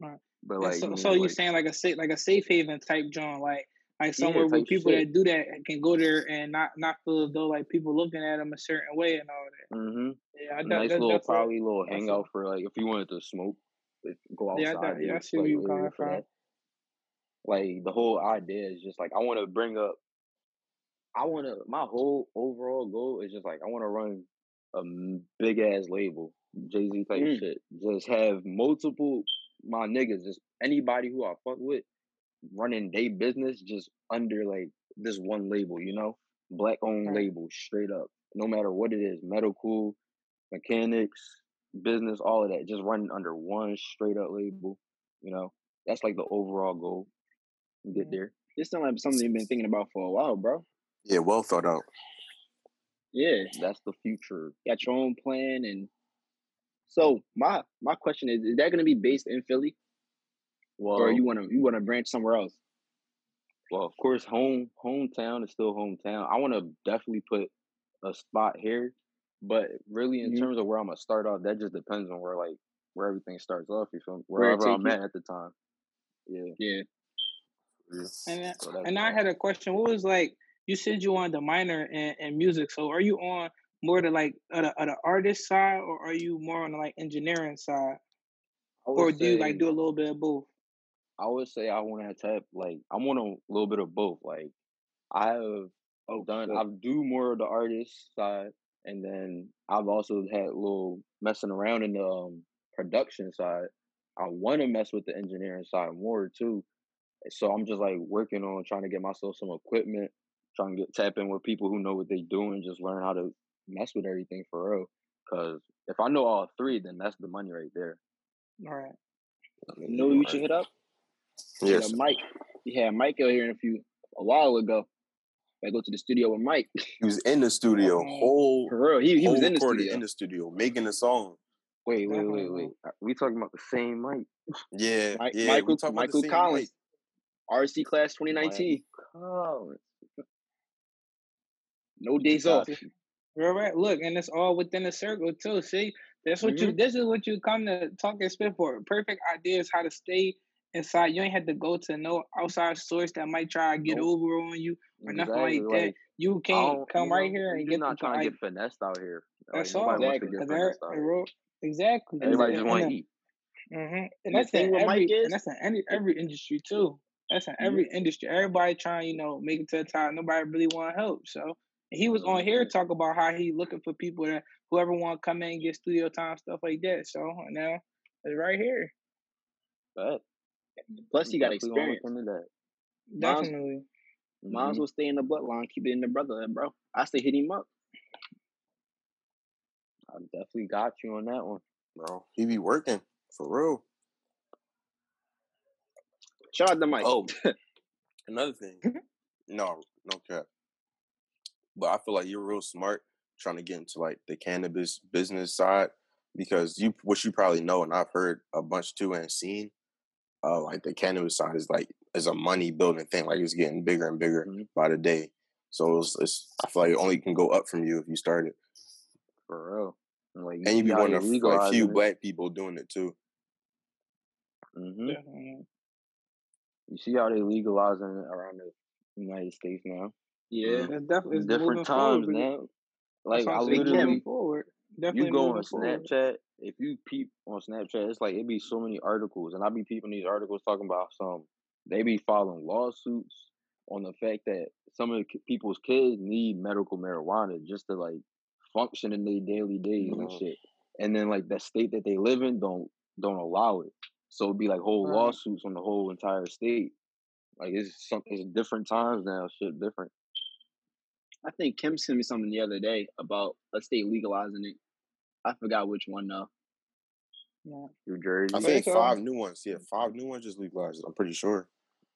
Right. 0.00 0.18
But 0.42 0.60
like, 0.60 0.74
so, 0.74 0.90
you 0.90 0.96
so 0.96 1.08
know, 1.10 1.14
you 1.14 1.22
like, 1.22 1.30
saying 1.30 1.52
like 1.52 1.66
a 1.66 1.72
safe, 1.72 1.96
like 1.96 2.10
a 2.10 2.16
safe 2.16 2.46
haven 2.48 2.80
type 2.80 3.06
joint, 3.10 3.40
like 3.40 3.68
like 4.00 4.14
somewhere 4.14 4.46
where 4.46 4.62
people 4.62 4.92
shit. 4.92 5.08
that 5.08 5.12
do 5.12 5.24
that 5.24 5.46
can 5.66 5.80
go 5.80 5.96
there 5.96 6.24
and 6.30 6.52
not 6.52 6.70
not 6.76 6.96
feel 7.04 7.24
as 7.24 7.32
though 7.32 7.48
like 7.48 7.68
people 7.68 7.96
looking 7.96 8.22
at 8.22 8.36
them 8.36 8.52
a 8.52 8.58
certain 8.58 8.96
way 8.96 9.16
and 9.16 9.28
all 9.28 9.46
that. 9.50 9.76
hmm 9.76 10.10
Yeah, 10.40 10.56
I 10.56 10.62
that, 10.62 10.68
nice 10.68 10.90
that, 10.90 11.00
little 11.00 11.18
probably 11.18 11.60
little 11.60 11.84
hangout 11.88 12.28
for 12.30 12.46
like 12.46 12.64
if 12.64 12.72
you 12.76 12.86
wanted 12.86 13.08
to 13.08 13.20
smoke, 13.20 13.56
go 14.36 14.56
yeah, 14.56 14.68
I 14.68 14.74
outside. 14.74 14.94
thought, 14.94 15.02
yeah, 15.02 15.16
I 15.16 15.20
see 15.20 15.38
where 15.38 15.46
you 15.46 15.64
coming 15.66 15.90
for 15.90 15.96
from. 15.96 16.10
that. 16.10 16.24
Like 17.44 17.82
the 17.84 17.92
whole 17.92 18.20
idea 18.20 18.70
is 18.70 18.80
just 18.82 18.98
like 18.98 19.10
I 19.14 19.18
want 19.18 19.40
to 19.40 19.46
bring 19.46 19.76
up. 19.76 19.96
I 21.16 21.24
want 21.24 21.46
to. 21.46 21.56
My 21.66 21.80
whole 21.80 22.28
overall 22.36 22.86
goal 22.86 23.22
is 23.22 23.32
just 23.32 23.44
like 23.44 23.60
I 23.64 23.68
want 23.68 23.82
to 23.82 23.88
run 23.88 24.22
a 24.74 24.82
big 25.38 25.58
ass 25.58 25.88
label, 25.88 26.32
Jay 26.68 26.88
Z 26.90 27.04
type 27.04 27.22
Mm. 27.22 27.38
shit. 27.38 27.62
Just 27.80 28.08
have 28.08 28.44
multiple 28.44 29.22
my 29.64 29.86
niggas, 29.86 30.24
just 30.24 30.40
anybody 30.62 31.08
who 31.10 31.24
I 31.24 31.34
fuck 31.44 31.56
with, 31.58 31.84
running 32.54 32.90
their 32.92 33.10
business 33.10 33.60
just 33.60 33.90
under 34.10 34.44
like 34.44 34.70
this 34.96 35.18
one 35.18 35.48
label, 35.50 35.80
you 35.80 35.94
know, 35.94 36.16
black 36.50 36.78
owned 36.82 37.08
Right. 37.08 37.16
label, 37.16 37.48
straight 37.50 37.90
up. 37.90 38.06
No 38.34 38.46
matter 38.46 38.70
what 38.72 38.92
it 38.92 39.00
is, 39.00 39.20
medical, 39.22 39.96
mechanics, 40.52 41.20
business, 41.82 42.20
all 42.20 42.44
of 42.44 42.50
that, 42.50 42.66
just 42.66 42.82
running 42.82 43.10
under 43.10 43.34
one 43.34 43.76
straight 43.76 44.16
up 44.16 44.30
label. 44.30 44.78
You 45.22 45.32
know, 45.32 45.52
that's 45.86 46.04
like 46.04 46.16
the 46.16 46.24
overall 46.30 46.74
goal. 46.74 47.08
Get 47.92 48.10
there. 48.10 48.32
This 48.56 48.70
sounds 48.70 48.82
like 48.82 48.98
something 48.98 49.20
you've 49.20 49.32
been 49.32 49.46
thinking 49.46 49.66
about 49.66 49.88
for 49.92 50.04
a 50.04 50.10
while, 50.10 50.36
bro. 50.36 50.64
Yeah, 51.04 51.20
well 51.20 51.42
thought 51.42 51.64
out. 51.66 51.82
Yeah, 53.18 53.42
That's 53.60 53.80
the 53.84 53.92
future. 54.02 54.52
got 54.64 54.80
your 54.84 54.94
own 54.94 55.16
plan, 55.20 55.64
and 55.64 55.88
so 56.86 57.20
my 57.34 57.64
my 57.82 57.96
question 57.96 58.28
is: 58.28 58.44
Is 58.44 58.56
that 58.58 58.70
going 58.70 58.78
to 58.78 58.84
be 58.84 58.94
based 58.94 59.26
in 59.26 59.42
Philly, 59.42 59.74
or 60.78 61.10
you 61.10 61.24
want 61.24 61.42
to 61.42 61.52
you 61.52 61.60
want 61.60 61.74
to 61.74 61.80
branch 61.80 62.06
somewhere 62.06 62.36
else? 62.36 62.54
Well, 63.72 63.82
of 63.84 63.92
course, 64.00 64.24
home 64.24 64.70
hometown 64.84 65.42
is 65.42 65.50
still 65.50 65.74
hometown. 65.74 66.28
I 66.30 66.36
want 66.36 66.54
to 66.54 66.70
definitely 66.84 67.24
put 67.28 67.50
a 68.04 68.14
spot 68.14 68.56
here, 68.56 68.92
but 69.42 69.66
really, 69.90 70.22
in 70.22 70.30
Mhm. 70.30 70.38
terms 70.38 70.56
of 70.56 70.66
where 70.66 70.78
I'm 70.78 70.86
gonna 70.86 70.96
start 70.96 71.26
off, 71.26 71.42
that 71.42 71.58
just 71.58 71.74
depends 71.74 72.12
on 72.12 72.20
where 72.20 72.36
like 72.36 72.56
where 72.94 73.08
everything 73.08 73.40
starts 73.40 73.68
off. 73.68 73.88
You 73.92 73.98
feel 73.98 74.18
me? 74.18 74.24
Where 74.28 74.44
Wherever 74.44 74.64
take 74.64 74.74
I'm 74.74 74.86
you? 74.86 74.92
at 74.92 75.02
at 75.02 75.12
the 75.12 75.22
time. 75.22 75.50
Yeah. 76.28 76.52
Yeah, 76.56 76.82
Yeah. 77.90 78.04
And 78.28 78.56
So 78.60 78.82
and 78.84 78.96
I 78.96 79.10
had 79.10 79.26
a 79.26 79.34
question. 79.34 79.74
What 79.74 79.90
was 79.90 80.04
like? 80.04 80.36
You 80.68 80.76
said 80.76 81.02
you 81.02 81.12
wanted 81.12 81.32
the 81.32 81.40
minor 81.40 81.84
in, 81.84 82.14
in 82.20 82.38
music. 82.38 82.70
So 82.70 82.90
are 82.90 83.00
you 83.00 83.16
on 83.18 83.50
more 83.82 84.00
to 84.00 84.10
like 84.10 84.34
the, 84.50 84.94
artist 85.02 85.48
side, 85.48 85.80
or 85.80 86.06
are 86.06 86.14
you 86.14 86.38
more 86.40 86.64
on 86.64 86.72
the 86.72 86.78
like 86.78 86.94
engineering 86.96 87.56
side, 87.56 87.96
or 88.84 89.10
do 89.10 89.26
you 89.26 89.38
like 89.38 89.58
do 89.58 89.68
a 89.68 89.74
little 89.74 89.92
bit 89.92 90.10
of 90.10 90.20
both? 90.20 90.44
I 91.18 91.26
would 91.26 91.48
say 91.48 91.68
I 91.68 91.80
want 91.80 92.08
to 92.08 92.14
tap 92.14 92.42
like 92.54 92.78
I 92.92 92.96
want 92.96 93.18
a 93.18 93.34
little 93.52 93.66
bit 93.66 93.80
of 93.80 93.92
both. 93.92 94.18
Like 94.22 94.50
I 95.12 95.32
have 95.32 95.70
Oh, 96.08 96.24
done, 96.24 96.48
shit. 96.48 96.56
I 96.56 96.64
do 96.80 97.04
more 97.04 97.32
of 97.32 97.38
the 97.38 97.44
artist 97.44 98.10
side, 98.16 98.50
and 98.84 99.04
then 99.04 99.48
I've 99.68 99.88
also 99.88 100.24
had 100.32 100.42
a 100.42 100.46
little 100.46 101.00
messing 101.20 101.50
around 101.50 101.82
in 101.82 101.92
the 101.92 102.04
um, 102.04 102.42
production 102.74 103.30
side. 103.32 103.66
I 104.18 104.24
want 104.28 104.62
to 104.62 104.66
mess 104.66 104.92
with 104.92 105.04
the 105.04 105.16
engineering 105.16 105.64
side 105.64 105.92
more 105.92 106.30
too. 106.36 106.64
So 107.30 107.52
I'm 107.52 107.66
just 107.66 107.78
like 107.78 107.98
working 107.98 108.42
on 108.42 108.64
trying 108.66 108.82
to 108.82 108.88
get 108.88 109.02
myself 109.02 109.36
some 109.36 109.50
equipment, 109.50 110.10
trying 110.58 110.76
to 110.76 110.82
get 110.82 110.94
tap 110.94 111.14
in 111.16 111.28
with 111.28 111.42
people 111.42 111.68
who 111.68 111.78
know 111.78 111.94
what 111.94 112.08
they 112.08 112.20
doing, 112.28 112.62
just 112.66 112.80
learn 112.80 113.02
how 113.02 113.12
to 113.12 113.32
mess 113.68 113.92
with 113.94 114.06
everything 114.06 114.44
for 114.50 114.70
real. 114.76 114.86
Cause 115.32 115.60
if 115.86 116.00
I 116.00 116.08
know 116.08 116.26
all 116.26 116.48
three, 116.56 116.80
then 116.80 116.98
that's 116.98 117.16
the 117.20 117.28
money 117.28 117.50
right 117.52 117.70
there. 117.74 117.96
All 118.66 118.74
right. 118.74 118.92
You 119.76 119.86
know 119.96 120.08
who 120.08 120.14
you 120.16 120.24
should 120.28 120.40
hit 120.40 120.50
up? 120.50 120.66
Hit 121.60 121.70
Yes. 121.70 121.90
up 121.92 121.96
Mike. 121.96 122.16
You 122.64 122.82
had 122.82 122.94
Mike 122.94 123.16
out 123.22 123.30
here 123.30 123.44
in 123.44 123.50
a 123.50 123.54
few 123.54 123.80
a 124.18 124.24
while 124.24 124.56
ago. 124.56 124.86
I 125.64 125.70
go 125.70 125.80
to 125.80 125.90
the 125.90 125.98
studio 125.98 126.30
with 126.30 126.40
Mike. 126.40 126.68
He 126.74 127.04
was 127.04 127.18
in 127.20 127.40
the 127.40 127.50
studio, 127.60 127.98
Definitely. 127.98 128.18
whole, 128.20 128.68
For 128.68 128.88
real, 128.90 128.98
he, 129.00 129.18
he 129.18 129.24
whole 129.24 129.34
was 129.34 129.42
in 129.42 129.54
the 129.54 129.60
studio. 129.60 129.94
in 129.94 130.00
the 130.00 130.08
studio, 130.08 130.50
making 130.50 130.86
a 130.86 130.92
song. 130.92 131.34
Wait, 131.86 132.08
wait, 132.08 132.16
Definitely, 132.16 132.42
wait, 132.42 132.46
uh-huh. 132.46 132.54
wait. 132.54 132.70
Uh, 132.86 132.90
we 133.00 133.14
talking 133.14 133.36
about 133.38 133.50
the 133.52 133.58
same 133.70 134.02
mic? 134.02 134.20
Yeah, 134.72 135.16
Mike, 135.18 135.32
yeah. 135.34 135.42
we 135.42 135.48
Michael 135.48 135.74
about 135.82 135.94
Michael 135.94 136.22
the 136.22 136.28
same 136.28 136.30
Collins, 136.30 136.72
mic. 137.50 137.60
RC 137.60 137.84
class 137.86 138.14
2019. 138.14 138.82
Collins. 139.12 139.78
No 142.00 142.18
days 142.18 142.46
off. 142.46 142.68
You. 142.68 142.76
Right, 143.36 143.50
right. 143.50 143.76
Look, 143.76 144.00
and 144.02 144.16
it's 144.18 144.28
all 144.28 144.56
within 144.56 144.86
a 144.86 144.92
circle 144.92 145.32
too. 145.32 145.62
See, 145.62 145.92
that's 146.24 146.42
what 146.42 146.60
you. 146.60 146.72
This 146.72 146.94
is 146.94 147.04
what 147.04 147.26
you 147.26 147.40
come 147.40 147.66
to 147.66 147.90
Talken' 148.02 148.30
Spit 148.30 148.54
for. 148.56 148.80
Perfect 148.86 149.20
ideas 149.32 149.70
how 149.72 149.82
to 149.82 149.90
stay 149.90 150.34
inside. 150.74 151.14
You 151.14 151.22
ain't 151.22 151.32
have 151.32 151.46
to 151.46 151.54
go 151.54 151.76
to 151.76 151.96
no 151.96 152.24
outside 152.38 152.78
source 152.78 153.12
that 153.12 153.28
might 153.28 153.50
try 153.50 153.76
to 153.76 153.82
get 153.82 153.96
Nope. 153.96 154.06
over 154.06 154.26
on 154.40 154.60
you 154.60 154.76
or 155.06 155.12
nothing 155.12 155.34
Exactly. 155.34 155.60
like 155.60 155.68
that. 155.70 155.94
You 156.16 156.40
can't 156.40 156.88
come 156.92 157.04
you 157.04 157.10
right 157.10 157.30
know, 157.32 157.38
here 157.38 157.54
we 157.54 157.60
and 157.60 157.68
get 157.68 157.80
not 157.80 157.98
trying 157.98 158.20
to 158.20 158.24
like. 158.24 158.30
get 158.32 158.38
finessed 158.40 158.82
out 158.82 158.98
here. 158.98 159.22
Like 159.52 159.62
That's 159.62 159.74
all. 159.74 159.86
nobody 159.86 160.04
wants 160.04 160.18
Exactly. 160.18 160.28
to 160.28 160.32
get 160.32 160.40
Cause 160.40 160.48
every, 160.50 160.58
finessed 160.58 160.82
out 160.84 160.94
here. 160.94 161.24
exactly. 161.62 162.18
Everybody 162.22 162.52
just 162.54 162.66
want 162.66 162.88
to 162.88 162.94
eat. 162.94 163.06
hmm 163.72 164.04
And 164.24 164.34
that's 164.34 164.50
in 164.50 164.74
every 164.74 165.04
is, 165.04 165.24
and 165.24 165.32
that's 165.32 165.46
in 165.46 165.56
any 165.62 165.82
every 165.90 166.18
industry 166.18 166.60
too. 166.66 166.98
That's 167.30 167.46
in 167.48 167.54
every 167.60 167.88
industry. 167.92 168.28
Everybody 168.28 168.74
trying, 168.74 169.08
you 169.08 169.16
know, 169.16 169.40
make 169.40 169.60
it 169.60 169.68
to 169.70 169.78
the 169.78 169.84
top. 169.84 170.12
Nobody 170.12 170.48
really 170.48 170.66
want 170.68 170.94
to 170.94 171.00
help. 171.00 171.26
So 171.26 171.56
he 171.90 172.08
was 172.08 172.22
on 172.22 172.44
here 172.44 172.64
talk 172.64 172.90
about 172.90 173.16
how 173.16 173.32
he 173.34 173.52
looking 173.52 173.80
for 173.80 173.92
people 173.94 174.26
that 174.26 174.44
whoever 174.70 174.92
want 174.92 175.20
to 175.22 175.26
come 175.26 175.42
in 175.42 175.52
and 175.52 175.62
get 175.62 175.76
studio 175.76 176.08
time 176.08 176.36
stuff 176.36 176.60
like 176.62 176.80
that. 176.82 177.06
So 177.06 177.20
now 177.50 177.78
it's 178.24 178.36
right 178.36 178.58
here. 178.58 178.92
But 179.96 180.22
plus 181.10 181.32
you 181.32 181.40
got 181.40 181.50
definitely 181.50 181.68
gonna 181.80 181.92
experience. 181.92 182.04
look 182.04 182.24
that. 182.26 182.44
Definitely. 183.18 183.84
might 184.42 184.70
as 184.70 184.76
Mhm. 184.76 184.78
well 184.78 184.86
stay 184.86 185.06
in 185.08 185.16
the 185.16 185.22
bloodline, 185.22 185.68
keep 185.68 185.86
it 185.86 185.90
in 185.90 186.00
the 186.00 186.08
brotherhood, 186.08 186.54
bro. 186.54 186.74
I 186.94 187.04
say 187.06 187.20
hit 187.20 187.34
him 187.34 187.50
up. 187.50 187.66
I 190.10 190.18
definitely 190.32 190.66
got 190.66 190.94
you 191.02 191.16
on 191.16 191.24
that 191.26 191.44
one. 191.44 191.60
Bro, 191.96 192.26
he 192.32 192.46
be 192.46 192.58
working 192.58 193.00
for 193.30 193.48
real. 193.48 193.84
Shout 196.52 196.70
out 196.70 196.80
to 196.80 196.86
Mike. 196.86 197.04
Oh, 197.06 197.26
another 198.28 198.52
thing. 198.52 198.80
No, 199.48 199.82
no 200.04 200.18
cap. 200.28 200.46
But 201.78 201.90
I 201.90 201.98
feel 202.04 202.14
like 202.14 202.26
you're 202.26 202.40
real 202.40 202.60
smart 202.60 203.02
trying 203.38 203.56
to 203.56 203.62
get 203.62 203.78
into 203.78 204.00
like 204.00 204.18
the 204.26 204.36
cannabis 204.36 204.98
business 205.12 205.54
side 205.54 205.90
because 206.36 206.78
you, 206.78 206.92
what 207.04 207.22
you 207.24 207.30
probably 207.32 207.60
know, 207.60 207.84
and 207.84 207.94
I've 207.94 208.10
heard 208.12 208.40
a 208.52 208.60
bunch 208.62 208.94
too 208.94 209.14
and 209.14 209.30
seen, 209.30 209.70
uh, 210.44 210.60
like 210.60 210.82
the 210.82 210.92
cannabis 210.92 211.36
side 211.36 211.54
is 211.56 211.70
like 211.70 211.88
is 212.14 212.26
a 212.26 212.34
money 212.34 212.70
building 212.70 213.06
thing. 213.06 213.26
Like 213.26 213.38
it's 213.38 213.54
getting 213.54 213.84
bigger 213.84 214.08
and 214.08 214.18
bigger 214.18 214.46
Mhm. 214.48 214.66
by 214.74 214.88
the 214.88 214.96
day. 214.96 215.30
So 215.70 215.98
it's, 215.98 216.18
it's 216.18 216.48
I 216.64 216.68
feel 216.68 216.82
like 216.82 216.92
it 216.92 216.96
only 216.98 217.18
can 217.18 217.34
go 217.34 217.48
up 217.48 217.68
from 217.68 217.84
you 217.84 217.98
if 217.98 218.08
you 218.08 218.16
start 218.16 218.46
it, 218.46 218.56
For 219.46 219.76
real. 219.76 219.96
And 220.34 220.44
like 220.44 220.60
and 220.66 220.76
you 220.78 220.82
be 220.84 220.90
one 220.90 221.14
of 221.14 221.22
the 221.22 221.38
like 221.40 221.72
few 221.72 221.84
it. 221.84 221.92
black 221.92 222.20
people 222.20 222.48
doing 222.50 222.76
it 222.76 222.88
too. 222.88 223.14
hmm 224.74 225.08
Definitely. 225.08 225.66
You 226.90 226.96
see 226.96 227.14
how 227.14 227.28
they 227.28 227.42
legalizing 227.42 228.06
it 228.06 228.26
around 228.34 228.58
the 228.58 228.72
United 229.22 229.52
States 229.52 229.82
now. 229.84 230.12
Yeah. 230.50 230.86
It's 230.90 231.06
definitely 231.06 231.38
it's 231.38 231.46
Different 231.46 231.86
times 231.86 232.26
but 232.26 232.34
now. 232.34 232.68
Like 233.24 233.46
I 233.46 233.52
I'm 233.52 233.64
saying. 233.66 233.68
Big 233.70 233.78
Moving 233.78 233.96
literally, 233.96 234.20
forward. 234.20 234.64
Definitely 235.00 235.26
you 235.26 235.32
go 235.32 235.56
on 235.56 235.62
forward. 235.64 236.06
Snapchat. 236.08 236.34
If 236.60 236.74
you 236.78 236.98
peep 237.06 237.30
on 237.46 237.60
Snapchat, 237.60 238.10
it's 238.10 238.20
like 238.20 238.34
it 238.34 238.46
be 238.48 238.58
so 238.58 238.80
many 238.80 238.98
articles, 239.00 239.54
and 239.54 239.62
I 239.62 239.68
be 239.68 239.84
peeping 239.84 240.10
these 240.10 240.26
articles 240.26 240.62
talking 240.66 240.86
about 240.86 241.12
some. 241.12 241.44
They 241.86 242.02
be 242.02 242.18
filing 242.18 242.66
lawsuits 242.66 243.34
on 243.88 244.02
the 244.02 244.12
fact 244.14 244.40
that 244.46 244.68
some 244.92 245.10
of 245.10 245.18
the 245.18 245.40
people's 245.46 245.78
kids 245.78 246.16
need 246.20 246.58
medical 246.60 246.98
marijuana 246.98 247.64
just 247.64 247.86
to 247.86 247.94
like 247.94 248.20
function 248.72 249.12
in 249.12 249.24
their 249.24 249.40
daily 249.40 249.78
days 249.78 250.12
and 250.12 250.28
Mhm. 250.28 250.38
shit. 250.38 250.58
And 250.98 251.14
then 251.14 251.28
like 251.28 251.48
the 251.48 251.58
state 251.60 251.92
that 251.92 252.04
they 252.04 252.18
live 252.18 252.42
in 252.42 252.58
don't 252.58 252.90
don't 253.20 253.38
allow 253.38 253.80
it. 253.80 253.92
So 254.28 254.46
it'd 254.46 254.58
be 254.58 254.68
like 254.68 254.80
whole 254.80 255.06
Right. 255.06 255.14
lawsuits 255.14 255.64
on 255.64 255.74
the 255.74 255.80
whole 255.80 256.10
entire 256.10 256.46
state. 256.46 256.92
Like 257.58 257.74
it's 257.74 258.08
some 258.08 258.22
it's 258.26 258.44
different 258.44 258.88
times 258.88 259.24
now. 259.24 259.48
Shit 259.48 259.78
different. 259.80 260.12
I 261.46 261.50
think 261.52 261.78
Kim 261.78 261.96
sent 261.96 262.16
me 262.16 262.22
something 262.22 262.50
the 262.50 262.60
other 262.60 262.80
day 262.80 263.06
about 263.18 263.56
a 263.74 263.80
state 263.80 264.06
legalizing 264.06 264.64
it. 264.64 264.76
I 265.44 265.54
forgot 265.60 265.88
which 265.88 266.04
one 266.06 266.26
though. 266.28 266.48
Yeah. 267.64 267.86
New 268.06 268.22
Jersey. 268.22 268.54
I 268.54 268.60
think 268.60 268.78
it's 268.78 268.88
all 268.88 268.94
five 268.94 269.18
new 269.18 269.34
ones. 269.34 269.62
Yeah, 269.64 269.76
five 269.90 270.14
new 270.14 270.26
ones 270.26 270.44
just 270.44 270.58
legalized. 270.58 271.00
it, 271.00 271.04
I'm 271.06 271.14
pretty 271.14 271.32
sure. 271.32 271.68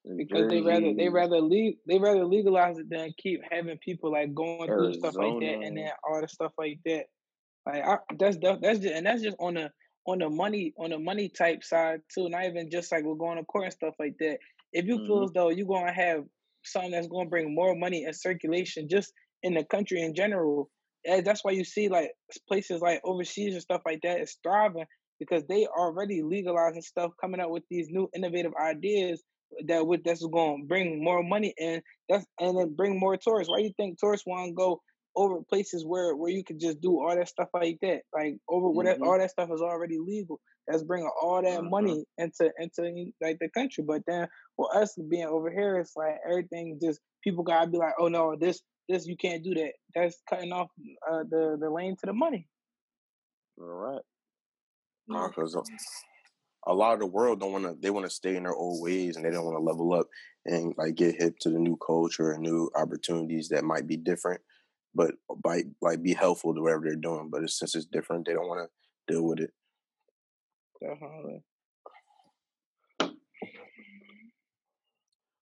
New 0.04 0.16
because 0.16 0.48
they 0.48 0.60
rather 0.60 0.92
they 0.94 1.08
rather 1.08 1.40
leave 1.40 1.74
they 1.86 1.98
rather 1.98 2.24
legalize 2.24 2.76
it 2.78 2.90
than 2.90 3.12
keep 3.18 3.40
having 3.50 3.78
people 3.78 4.10
like 4.10 4.34
going 4.34 4.66
through 4.66 4.94
stuff 4.94 5.14
like 5.14 5.38
that 5.40 5.46
and 5.46 5.62
Arizona. 5.62 5.74
then 5.76 5.90
all 6.04 6.20
the 6.20 6.28
stuff 6.28 6.52
like 6.58 6.80
that. 6.86 7.04
Like 7.66 7.84
I, 7.86 7.98
that's 8.18 8.36
that's 8.60 8.80
just 8.80 8.94
and 8.94 9.06
that's 9.06 9.22
just 9.22 9.36
on 9.38 9.54
the 9.54 9.70
on 10.08 10.18
the 10.18 10.28
money 10.28 10.74
on 10.76 10.90
the 10.90 10.98
money 10.98 11.28
type 11.28 11.62
side 11.62 12.00
too, 12.12 12.28
not 12.28 12.44
even 12.44 12.68
just 12.70 12.90
like 12.90 13.04
we're 13.04 13.14
going 13.14 13.38
to 13.38 13.44
court 13.44 13.64
and 13.66 13.72
stuff 13.72 13.94
like 14.00 14.14
that. 14.18 14.38
If 14.72 14.86
you 14.86 15.06
feel 15.06 15.20
Mhm. 15.20 15.24
as 15.26 15.32
though 15.32 15.50
you're 15.50 15.66
gonna 15.68 15.92
have 15.92 16.24
something 16.64 16.90
that's 16.92 17.08
gonna 17.08 17.28
bring 17.28 17.54
more 17.54 17.74
money 17.74 18.04
in 18.04 18.12
circulation 18.12 18.88
just 18.88 19.12
in 19.42 19.54
the 19.54 19.64
country 19.64 20.02
in 20.02 20.14
general, 20.14 20.70
eh, 21.06 21.20
that's 21.20 21.44
why 21.44 21.50
you 21.50 21.64
see 21.64 21.88
like 21.88 22.12
places 22.48 22.80
like 22.80 23.00
overseas 23.04 23.54
and 23.54 23.62
stuff 23.62 23.82
like 23.84 24.00
that 24.02 24.20
is 24.20 24.36
thriving 24.42 24.86
because 25.18 25.44
they 25.48 25.66
already 25.66 26.22
legalizing 26.22 26.82
stuff, 26.82 27.12
coming 27.20 27.40
up 27.40 27.50
with 27.50 27.62
these 27.70 27.88
new 27.90 28.08
innovative 28.14 28.52
ideas 28.60 29.22
that 29.66 29.86
would 29.86 30.02
that's 30.04 30.24
going 30.26 30.62
to 30.62 30.66
bring 30.66 31.02
more 31.02 31.22
money 31.22 31.54
in. 31.58 31.82
That's 32.08 32.24
and 32.40 32.58
then 32.58 32.74
bring 32.74 32.98
more 32.98 33.16
tourists. 33.16 33.50
Why 33.50 33.58
do 33.58 33.64
you 33.64 33.72
think 33.76 33.98
tourists 33.98 34.26
want 34.26 34.48
to 34.48 34.54
go 34.54 34.80
over 35.14 35.42
places 35.42 35.84
where 35.84 36.16
where 36.16 36.30
you 36.30 36.44
could 36.44 36.60
just 36.60 36.80
do 36.80 37.00
all 37.00 37.14
that 37.14 37.28
stuff 37.28 37.48
like 37.54 37.78
that, 37.82 38.02
like 38.14 38.38
over 38.48 38.70
where 38.70 38.86
that 38.86 38.98
Mhm. 38.98 39.06
all 39.06 39.18
that 39.18 39.30
stuff 39.30 39.50
is 39.52 39.60
already 39.60 39.98
legal. 39.98 40.40
That's 40.66 40.82
bringing 40.82 41.10
all 41.20 41.42
that 41.42 41.60
Mhm. 41.60 41.70
money 41.70 42.06
into 42.18 42.52
into 42.58 43.12
like 43.20 43.38
the 43.40 43.48
country. 43.50 43.84
But 43.84 44.02
then 44.06 44.28
for 44.56 44.74
us 44.76 44.96
being 44.96 45.26
over 45.26 45.50
here, 45.50 45.78
it's 45.78 45.96
like 45.96 46.20
everything 46.28 46.78
just 46.80 47.00
people 47.22 47.44
gotta 47.44 47.70
be 47.70 47.78
like, 47.78 47.94
oh 47.98 48.08
no, 48.08 48.36
this 48.36 48.62
this 48.88 49.06
you 49.06 49.16
can't 49.16 49.44
do 49.44 49.54
that. 49.54 49.74
That's 49.94 50.20
cutting 50.28 50.52
off 50.52 50.68
uh, 51.10 51.24
the 51.28 51.56
the 51.60 51.70
lane 51.70 51.96
to 51.96 52.06
the 52.06 52.12
money. 52.12 52.48
All 53.58 53.66
right. 53.66 54.02
because 55.06 55.56
a 56.66 56.74
lot 56.74 56.94
of 56.94 57.00
the 57.00 57.06
world 57.06 57.40
don't 57.40 57.52
want 57.52 57.64
to. 57.64 57.76
They 57.80 57.90
want 57.90 58.06
to 58.06 58.10
stay 58.10 58.36
in 58.36 58.44
their 58.44 58.54
old 58.54 58.82
ways, 58.82 59.16
and 59.16 59.24
they 59.24 59.30
don't 59.30 59.44
want 59.44 59.56
to 59.56 59.62
level 59.62 59.92
up 59.92 60.08
and 60.46 60.74
like 60.76 60.94
get 60.94 61.16
hip 61.20 61.38
to 61.40 61.50
the 61.50 61.58
new 61.58 61.76
culture 61.76 62.32
and 62.32 62.42
new 62.42 62.70
opportunities 62.74 63.48
that 63.48 63.64
might 63.64 63.86
be 63.86 63.96
different, 63.96 64.40
but 64.94 65.14
by 65.42 65.64
like 65.80 66.02
be 66.02 66.14
helpful 66.14 66.54
to 66.54 66.60
whatever 66.60 66.84
they're 66.84 66.96
doing. 66.96 67.28
But 67.30 67.42
it's, 67.44 67.58
since 67.58 67.74
it's 67.74 67.86
different, 67.86 68.26
they 68.26 68.34
don't 68.34 68.48
want 68.48 68.68
to 68.68 69.12
deal 69.12 69.22
with 69.22 69.40
it. 69.40 69.50
Definitely. 70.80 71.42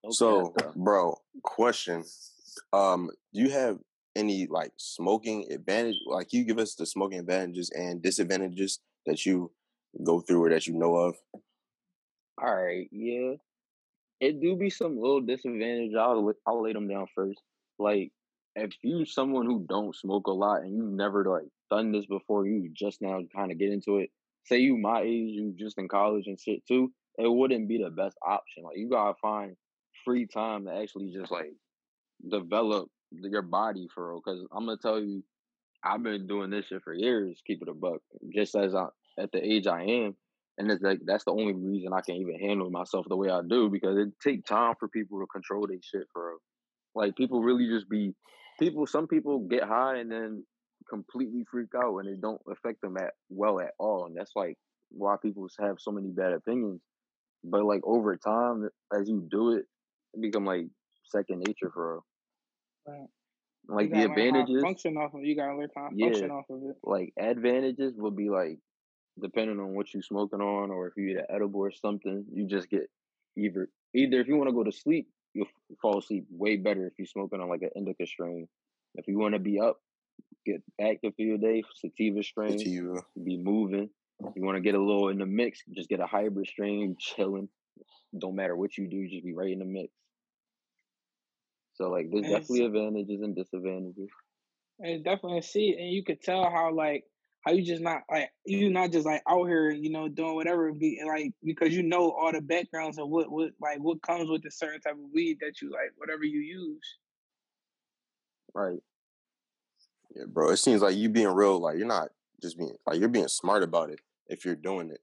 Okay, 0.03 0.11
So, 0.11 0.53
bro, 0.75 1.17
question: 1.43 2.03
Um, 2.73 3.09
do 3.33 3.41
you 3.41 3.49
have 3.49 3.77
any 4.15 4.47
like 4.47 4.71
smoking 4.77 5.51
advantage? 5.51 5.97
Like, 6.07 6.33
you 6.33 6.43
give 6.43 6.59
us 6.59 6.75
the 6.75 6.85
smoking 6.85 7.19
advantages 7.19 7.69
and 7.71 8.01
disadvantages 8.01 8.79
that 9.05 9.25
you 9.25 9.51
go 10.03 10.21
through 10.21 10.43
or 10.45 10.49
that 10.49 10.67
you 10.67 10.73
know 10.73 10.95
of. 10.95 11.15
All 12.41 12.55
right, 12.55 12.87
yeah. 12.91 13.33
It 14.19 14.39
do 14.39 14.55
be 14.55 14.69
some 14.69 14.99
little 14.99 15.21
disadvantage. 15.21 15.93
I'll 15.95 16.31
I'll 16.45 16.61
lay 16.61 16.73
them 16.73 16.87
down 16.87 17.07
first. 17.15 17.39
Like 17.79 18.11
if 18.55 18.71
you 18.83 19.05
someone 19.05 19.45
who 19.45 19.65
don't 19.67 19.95
smoke 19.95 20.27
a 20.27 20.31
lot 20.31 20.61
and 20.61 20.75
you've 20.75 20.91
never 20.91 21.23
like 21.25 21.47
done 21.69 21.91
this 21.91 22.05
before, 22.05 22.45
you 22.45 22.69
just 22.73 23.01
now 23.01 23.19
kind 23.35 23.51
of 23.51 23.57
get 23.57 23.71
into 23.71 23.97
it. 23.97 24.09
Say 24.45 24.57
you 24.57 24.77
my 24.77 25.01
age, 25.01 25.35
you 25.35 25.53
just 25.57 25.77
in 25.77 25.87
college 25.87 26.27
and 26.27 26.39
shit 26.39 26.65
too. 26.67 26.91
It 27.17 27.31
wouldn't 27.31 27.67
be 27.67 27.81
the 27.81 27.89
best 27.89 28.17
option. 28.25 28.63
Like 28.63 28.77
you 28.77 28.89
gotta 28.89 29.13
find 29.21 29.55
free 30.03 30.25
time 30.25 30.65
to 30.65 30.73
actually 30.73 31.11
just 31.11 31.31
like 31.31 31.53
develop 32.29 32.89
your 33.11 33.41
body 33.41 33.87
for 33.93 34.09
real. 34.09 34.21
Because 34.23 34.45
I'm 34.51 34.65
gonna 34.65 34.77
tell 34.81 34.99
you, 34.99 35.23
I've 35.83 36.03
been 36.03 36.27
doing 36.27 36.49
this 36.49 36.67
shit 36.67 36.83
for 36.83 36.93
years. 36.93 37.41
Keep 37.45 37.61
it 37.61 37.69
a 37.69 37.73
buck. 37.73 38.01
Just 38.33 38.55
as 38.55 38.75
I 38.75 38.87
at 39.19 39.31
the 39.31 39.43
age 39.43 39.67
I 39.67 39.83
am, 39.83 40.15
and 40.57 40.71
it's 40.71 40.81
like 40.81 40.99
that's 41.05 41.25
the 41.25 41.31
only 41.31 41.53
reason 41.53 41.93
I 41.93 42.01
can 42.01 42.15
even 42.15 42.39
handle 42.39 42.69
myself 42.69 43.05
the 43.07 43.15
way 43.15 43.29
I 43.29 43.41
do 43.47 43.69
because 43.69 43.97
it 43.97 44.09
take 44.23 44.45
time 44.45 44.73
for 44.79 44.87
people 44.87 45.19
to 45.19 45.27
control 45.27 45.67
their 45.67 45.77
shit 45.81 46.07
for 46.11 46.29
real. 46.29 46.37
Like 46.95 47.15
people 47.15 47.41
really 47.41 47.67
just 47.67 47.89
be 47.89 48.13
people. 48.61 48.87
Some 48.87 49.07
people 49.07 49.39
get 49.41 49.63
high 49.65 49.97
and 49.97 50.11
then 50.11 50.45
completely 50.89 51.45
freak 51.51 51.69
out 51.75 51.97
and 51.99 52.09
it 52.09 52.21
don't 52.21 52.41
affect 52.51 52.81
them 52.81 52.97
at 52.97 53.13
well 53.29 53.59
at 53.61 53.73
all, 53.79 54.07
and 54.07 54.15
that's 54.17 54.33
like 54.35 54.57
why 54.89 55.17
people 55.21 55.49
have 55.59 55.77
so 55.79 55.91
many 55.91 56.09
bad 56.11 56.33
opinions. 56.33 56.81
But 57.43 57.63
like 57.65 57.81
over 57.85 58.17
time, 58.17 58.69
as 58.93 59.09
you 59.09 59.27
do 59.29 59.53
it, 59.53 59.65
it 60.13 60.21
become 60.21 60.45
like 60.45 60.67
second 61.05 61.43
nature 61.47 61.71
for. 61.73 62.01
Right. 62.87 63.07
Like 63.67 63.91
the 63.91 64.03
gotta 64.03 64.09
learn 64.09 64.27
how 64.27 64.45
to 64.45 64.51
advantages, 64.51 64.61
function 64.61 64.97
off 64.97 65.13
of. 65.13 65.23
You 65.23 65.35
gotta 65.35 65.57
learn 65.57 65.69
how 65.75 65.89
to 65.89 65.95
Yeah. 65.95 66.05
function 66.05 66.31
off 66.31 66.45
of 66.49 66.63
it. 66.63 66.77
like 66.83 67.13
advantages 67.17 67.93
would 67.97 68.15
be 68.15 68.29
like 68.29 68.59
depending 69.21 69.59
on 69.59 69.75
what 69.75 69.93
you 69.93 70.01
smoking 70.01 70.41
on 70.41 70.71
or 70.71 70.87
if 70.87 70.93
you 70.97 71.09
eat 71.09 71.17
an 71.17 71.25
edible 71.29 71.61
or 71.61 71.71
something, 71.71 72.25
you 72.33 72.47
just 72.47 72.69
get 72.69 72.89
either 73.37 73.69
either 73.95 74.19
if 74.19 74.27
you 74.27 74.37
want 74.37 74.49
to 74.49 74.53
go 74.55 74.63
to 74.63 74.71
sleep, 74.71 75.09
you'll 75.33 75.47
fall 75.81 75.99
asleep 75.99 76.25
way 76.29 76.57
better 76.57 76.87
if 76.87 76.93
you're 76.97 77.05
smoking 77.05 77.39
on 77.41 77.49
like 77.49 77.61
an 77.61 77.69
indica 77.75 78.05
strain. 78.05 78.47
If 78.95 79.07
you 79.07 79.17
want 79.17 79.33
to 79.33 79.39
be 79.39 79.59
up, 79.59 79.77
get 80.45 80.61
active 80.79 81.13
for 81.15 81.21
your 81.21 81.37
day, 81.37 81.63
sativa 81.75 82.23
strain, 82.23 82.57
Sativa. 82.59 83.01
be 83.23 83.37
moving. 83.37 83.89
If 84.19 84.35
you 84.35 84.43
want 84.43 84.57
to 84.57 84.61
get 84.61 84.75
a 84.75 84.83
little 84.83 85.09
in 85.09 85.17
the 85.17 85.25
mix, 85.25 85.59
just 85.75 85.89
get 85.89 85.99
a 85.99 86.05
hybrid 86.05 86.47
strain, 86.47 86.95
chilling. 86.99 87.49
Don't 88.17 88.35
matter 88.35 88.55
what 88.55 88.77
you 88.77 88.87
do, 88.87 89.07
just 89.07 89.23
be 89.25 89.33
right 89.33 89.51
in 89.51 89.59
the 89.59 89.65
mix. 89.65 89.91
So 91.75 91.89
like 91.89 92.09
there's 92.11 92.25
And 92.25 92.33
definitely 92.33 92.65
advantages 92.65 93.21
and 93.21 93.35
disadvantages. 93.35 94.09
and 94.79 95.03
definitely 95.03 95.41
see, 95.41 95.75
and 95.79 95.91
you 95.91 96.03
could 96.03 96.21
tell 96.21 96.43
how 96.43 96.73
like 96.73 97.05
how 97.41 97.51
you 97.51 97.63
just 97.63 97.81
not 97.81 98.01
like 98.09 98.29
you 98.45 98.69
not 98.69 98.91
just 98.91 99.05
like 99.05 99.21
out 99.27 99.47
here, 99.47 99.71
you 99.71 99.89
know, 99.89 100.07
doing 100.07 100.35
whatever 100.35 100.71
be 100.71 101.01
like 101.05 101.33
because 101.43 101.73
you 101.73 101.83
know 101.83 102.11
all 102.11 102.31
the 102.31 102.41
backgrounds 102.41 102.99
of 102.99 103.09
what 103.09 103.31
what 103.31 103.51
like 103.59 103.79
what 103.79 104.01
comes 104.03 104.29
with 104.29 104.45
a 104.45 104.51
certain 104.51 104.79
type 104.79 104.93
of 104.93 105.11
weed 105.13 105.37
that 105.41 105.61
you 105.61 105.71
like, 105.71 105.91
whatever 105.97 106.23
you 106.23 106.39
use. 106.39 106.97
Right. 108.53 108.79
Yeah, 110.15 110.25
bro. 110.27 110.51
It 110.51 110.57
seems 110.57 110.81
like 110.81 110.95
you 110.95 111.09
being 111.09 111.29
real. 111.29 111.59
Like 111.59 111.77
you're 111.77 111.87
not 111.87 112.09
just 112.41 112.57
being 112.57 112.75
like 112.85 112.99
you're 112.99 113.09
being 113.09 113.27
smart 113.27 113.63
about 113.63 113.89
it 113.89 113.99
if 114.27 114.45
you're 114.45 114.55
doing 114.55 114.91
it, 114.91 115.01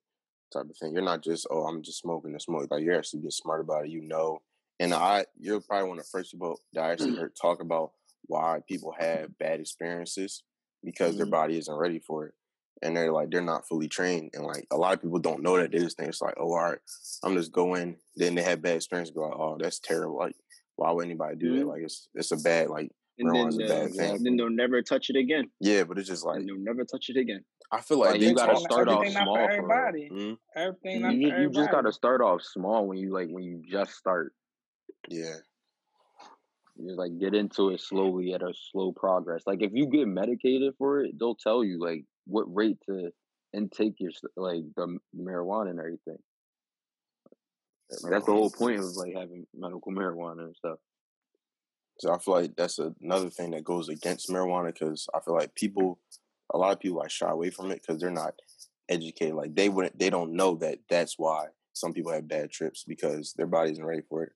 type 0.52 0.70
of 0.70 0.76
thing. 0.76 0.92
You're 0.92 1.02
not 1.02 1.22
just 1.22 1.46
oh 1.50 1.64
I'm 1.64 1.82
just 1.82 1.98
smoking 2.00 2.32
to 2.34 2.40
smoke. 2.40 2.68
Like 2.70 2.84
you're 2.84 2.96
actually 2.96 3.20
being 3.20 3.30
smart 3.30 3.60
about 3.60 3.86
it. 3.86 3.90
You 3.90 4.02
know. 4.02 4.40
And 4.80 4.94
I, 4.94 5.24
you're 5.36 5.60
probably 5.60 5.88
one 5.88 5.98
of 5.98 6.04
the 6.04 6.10
first 6.12 6.30
people 6.30 6.60
that 6.72 6.84
I 6.84 6.92
actually 6.92 7.16
mm. 7.16 7.18
heard 7.18 7.34
talk 7.34 7.60
about 7.60 7.90
why 8.26 8.60
people 8.68 8.94
have 8.96 9.36
bad 9.36 9.58
experiences 9.58 10.44
because 10.84 11.16
their 11.16 11.26
Mhm. 11.26 11.30
body 11.30 11.58
isn't 11.58 11.74
ready 11.74 11.98
for 11.98 12.26
it, 12.26 12.34
and 12.82 12.96
they're 12.96 13.12
like 13.12 13.30
they're 13.30 13.42
not 13.42 13.66
fully 13.68 13.88
trained. 13.88 14.30
And 14.34 14.44
like 14.44 14.66
a 14.70 14.76
lot 14.76 14.94
of 14.94 15.02
people 15.02 15.18
don't 15.18 15.42
know 15.42 15.56
that. 15.56 15.70
They 15.72 15.78
just 15.78 15.96
think 15.96 16.08
it's 16.10 16.22
like 16.22 16.34
oh 16.38 16.52
all 16.52 16.62
right, 16.70 16.78
I'm 17.22 17.34
just 17.36 17.52
going. 17.52 17.98
Then 18.16 18.34
they 18.34 18.42
have 18.42 18.62
bad 18.62 18.76
experience, 18.76 19.10
Go 19.10 19.22
like 19.22 19.38
oh 19.38 19.56
that's 19.58 19.78
terrible. 19.80 20.16
Like 20.18 20.36
why 20.76 20.90
would 20.92 21.04
anybody 21.06 21.36
do 21.36 21.56
that? 21.56 21.64
Mhm. 21.64 21.68
Like 21.68 21.82
it's 21.82 22.08
it's 22.14 22.30
a 22.32 22.36
bad 22.36 22.68
like 22.70 22.90
And 23.18 23.34
then, 23.34 23.48
a 23.48 23.68
bad 23.68 23.90
uh, 23.90 23.94
thing. 23.94 24.14
and 24.16 24.26
then 24.26 24.36
they'll 24.36 24.48
never 24.50 24.80
touch 24.82 25.10
it 25.10 25.16
again. 25.16 25.50
Yeah, 25.60 25.82
but 25.84 25.98
it's 25.98 26.08
just 26.08 26.24
like 26.24 26.36
And 26.36 26.48
they'll 26.48 26.58
never 26.58 26.84
touch 26.84 27.08
it 27.08 27.16
again. 27.16 27.44
I 27.72 27.80
feel 27.82 27.98
like 27.98 28.12
Like 28.12 28.20
you 28.22 28.34
gotta 28.34 28.56
start 28.56 28.88
off 28.88 29.04
everything 29.04 29.12
for 29.18 29.22
small 29.24 29.34
for 29.36 29.50
everybody. 29.50 30.08
Mhm. 30.10 30.38
Everything 30.56 31.02
not 31.02 31.14
You 31.14 31.20
for 31.22 31.28
just 31.30 31.40
you 31.42 31.50
just 31.50 31.70
gotta 31.70 31.92
start 31.92 32.20
off 32.22 32.42
small 32.42 32.86
when 32.86 32.96
you 32.98 33.10
like 33.12 33.28
when 33.28 33.42
you 33.44 33.60
just 33.68 33.92
start. 33.92 34.32
Yeah, 35.08 35.36
You 36.78 36.86
just 36.86 36.98
like 36.98 37.18
get 37.18 37.34
into 37.34 37.70
it 37.70 37.80
slowly 37.80 38.32
at 38.34 38.42
a 38.42 38.54
slow 38.72 38.92
progress. 38.92 39.42
Like 39.46 39.62
if 39.62 39.72
you 39.74 39.86
get 39.86 40.06
medicated 40.06 40.74
for 40.78 41.00
it, 41.00 41.18
they'll 41.18 41.34
tell 41.34 41.64
you 41.64 41.80
like 41.80 42.04
what 42.26 42.44
rate 42.54 42.78
to 42.88 43.10
intake 43.52 43.94
your 43.98 44.12
like 44.36 44.62
the 44.76 44.98
marijuana 45.16 45.70
and 45.70 45.80
everything. 45.80 46.18
Like, 48.02 48.12
that's 48.12 48.26
the 48.26 48.32
whole 48.32 48.50
point 48.50 48.78
of 48.78 48.96
like 48.96 49.14
having 49.14 49.46
medical 49.56 49.92
marijuana 49.92 50.44
and 50.44 50.56
stuff. 50.56 50.78
so 51.98 52.12
I 52.12 52.18
feel 52.18 52.34
like 52.34 52.54
that's 52.54 52.78
another 52.78 53.30
thing 53.30 53.52
that 53.52 53.64
goes 53.64 53.88
against 53.88 54.28
marijuana 54.28 54.72
because 54.72 55.06
I 55.14 55.20
feel 55.20 55.34
like 55.34 55.54
people, 55.54 55.98
a 56.52 56.58
lot 56.58 56.72
of 56.72 56.80
people 56.80 56.98
like 56.98 57.10
shy 57.10 57.30
away 57.30 57.50
from 57.50 57.70
it 57.70 57.80
because 57.80 58.00
they're 58.00 58.10
not 58.10 58.34
educated. 58.88 59.34
Like 59.34 59.54
they 59.54 59.68
wouldn't, 59.68 59.98
they 59.98 60.10
don't 60.10 60.34
know 60.34 60.54
that 60.56 60.80
that's 60.90 61.18
why 61.18 61.46
some 61.72 61.92
people 61.94 62.12
have 62.12 62.28
bad 62.28 62.50
trips 62.50 62.84
because 62.86 63.32
their 63.36 63.46
body 63.46 63.72
isn't 63.72 63.84
ready 63.84 64.02
for 64.08 64.24
it. 64.24 64.32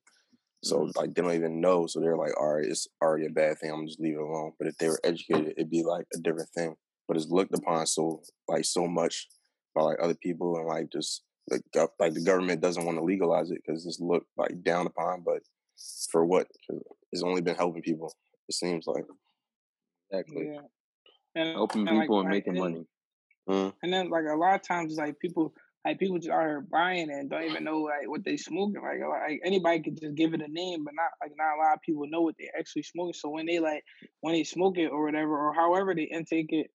So 0.63 0.79
Mhm. 0.79 0.95
like 0.95 1.13
they 1.13 1.21
don't 1.21 1.33
even 1.33 1.59
know. 1.61 1.87
So 1.87 1.99
they're 1.99 2.17
like, 2.17 2.39
all 2.39 2.55
right, 2.55 2.65
it's 2.65 2.87
already 3.01 3.25
a 3.25 3.29
bad 3.29 3.57
thing. 3.59 3.71
I'm 3.71 3.85
just 3.85 3.99
leave 3.99 4.15
it 4.15 4.21
alone. 4.21 4.53
But 4.57 4.67
if 4.67 4.77
they 4.77 4.87
were 4.87 4.99
educated, 5.03 5.53
it'd 5.57 5.69
be 5.69 5.83
like 5.83 6.05
a 6.15 6.19
different 6.19 6.49
thing. 6.51 6.75
But 7.07 7.17
it's 7.17 7.29
looked 7.29 7.53
upon 7.53 7.85
so 7.85 8.21
like 8.47 8.65
so 8.65 8.87
much 8.87 9.27
by 9.75 9.81
like 9.81 9.97
other 10.01 10.15
people 10.15 10.57
and 10.57 10.67
like 10.67 10.89
just 10.91 11.23
like 11.49 11.61
gov- 11.75 11.91
like 11.99 12.13
the 12.13 12.21
government 12.23 12.61
doesn't 12.61 12.85
want 12.85 12.97
to 12.97 13.03
legalize 13.03 13.51
it 13.51 13.61
because 13.65 13.85
it's 13.85 13.99
looked 13.99 14.29
like 14.37 14.63
down 14.63 14.87
upon. 14.87 15.21
But 15.21 15.41
for 16.11 16.25
what? 16.25 16.47
it's 17.11 17.23
only 17.23 17.41
been 17.41 17.55
helping 17.55 17.81
people. 17.81 18.11
It 18.47 18.55
seems 18.55 18.87
like. 18.87 19.05
Exactly. 20.09 20.47
Yeah. 20.53 20.61
And, 21.35 21.49
Helping 21.55 21.87
and 21.87 21.97
like 21.97 22.05
people 22.05 22.19
and 22.21 22.29
making 22.29 22.53
and 22.53 22.59
money. 22.59 22.87
Mm, 23.49 23.73
and 23.83 23.93
then 23.93 24.09
like 24.09 24.25
a 24.31 24.35
lot 24.35 24.55
of 24.55 24.61
times 24.61 24.95
like 24.95 25.19
people 25.19 25.53
like 25.85 25.99
people 25.99 26.17
just 26.17 26.29
are 26.29 26.61
buying 26.61 27.09
it 27.09 27.13
and 27.13 27.29
don't 27.29 27.43
even 27.43 27.63
know 27.63 27.81
like 27.81 28.07
what 28.07 28.23
they 28.23 28.37
smoking. 28.37 28.81
Like 28.81 28.99
like 29.01 29.41
anybody 29.45 29.81
could 29.81 29.99
just 29.99 30.15
give 30.15 30.33
it 30.33 30.41
a 30.41 30.47
name, 30.47 30.83
but 30.83 30.93
not 30.95 31.11
like 31.21 31.31
not 31.37 31.55
a 31.55 31.59
lot 31.59 31.73
of 31.75 31.81
people 31.81 32.07
know 32.09 32.21
what 32.21 32.35
they 32.39 32.49
actually 32.57 32.83
smoking. 32.83 33.13
So 33.13 33.29
when 33.29 33.45
they 33.45 33.59
like 33.59 33.83
when 34.21 34.33
they 34.33 34.43
smoke 34.43 34.77
it 34.77 34.87
or 34.87 35.05
whatever 35.05 35.37
or 35.37 35.53
however 35.53 35.93
they 35.93 36.03
intake 36.03 36.51
it, 36.51 36.67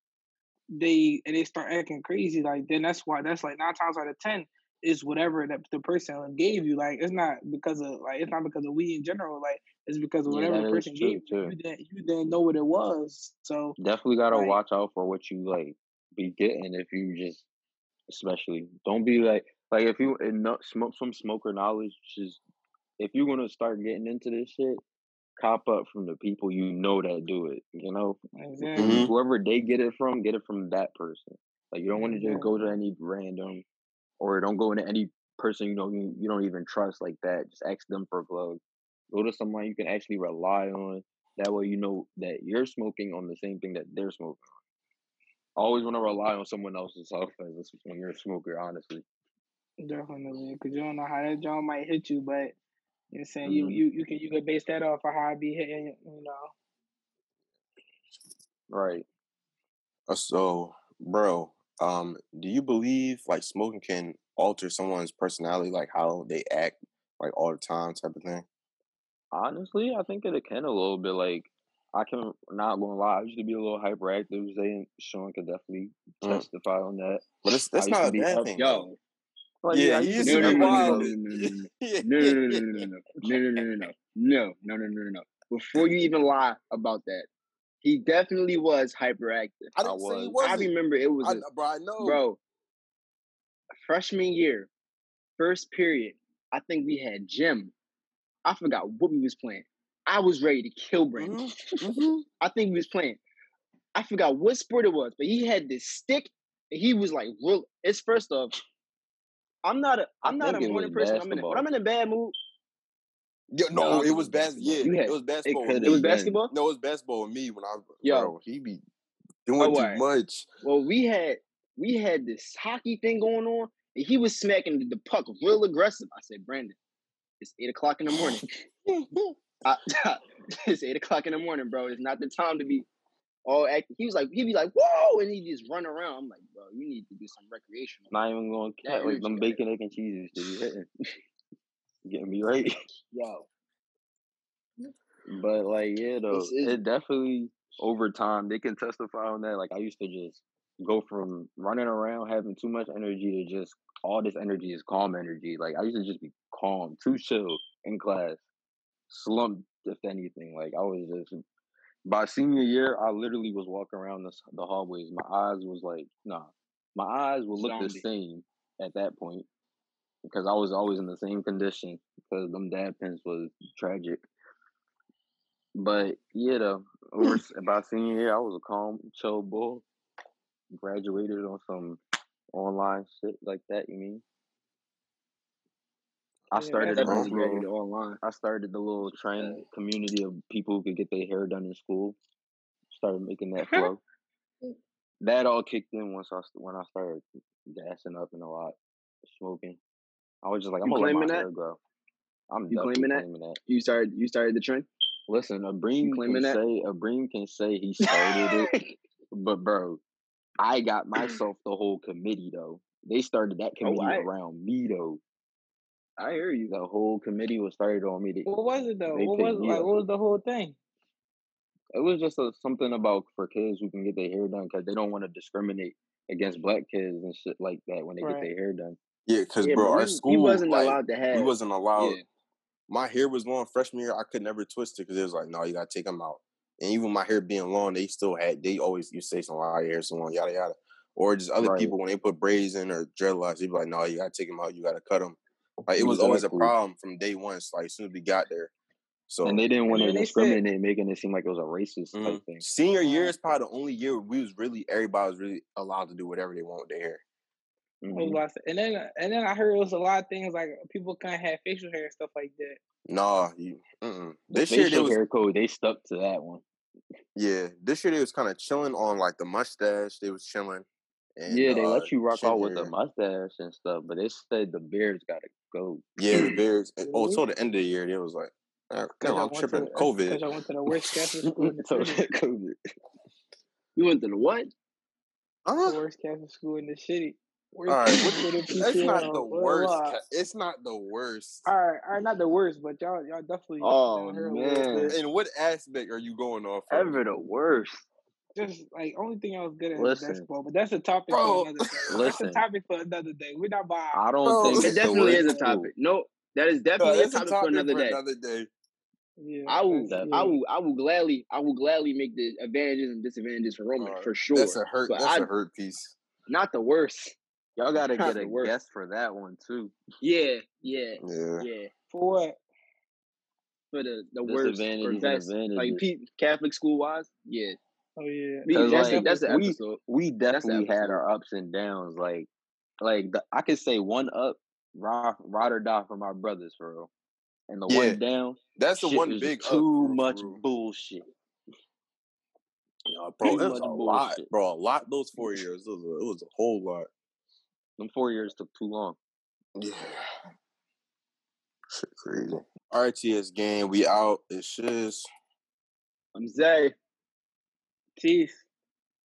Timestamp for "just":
17.16-17.42, 22.16-22.40, 32.20-32.40, 37.50-37.62, 135.50-135.64, 150.08-150.40, 153.58-153.74, 156.04-156.20, 161.30-161.42, 200.62-200.72, 222.20-222.38, 241.36-241.50, 298.66-298.84, 354.76-355.26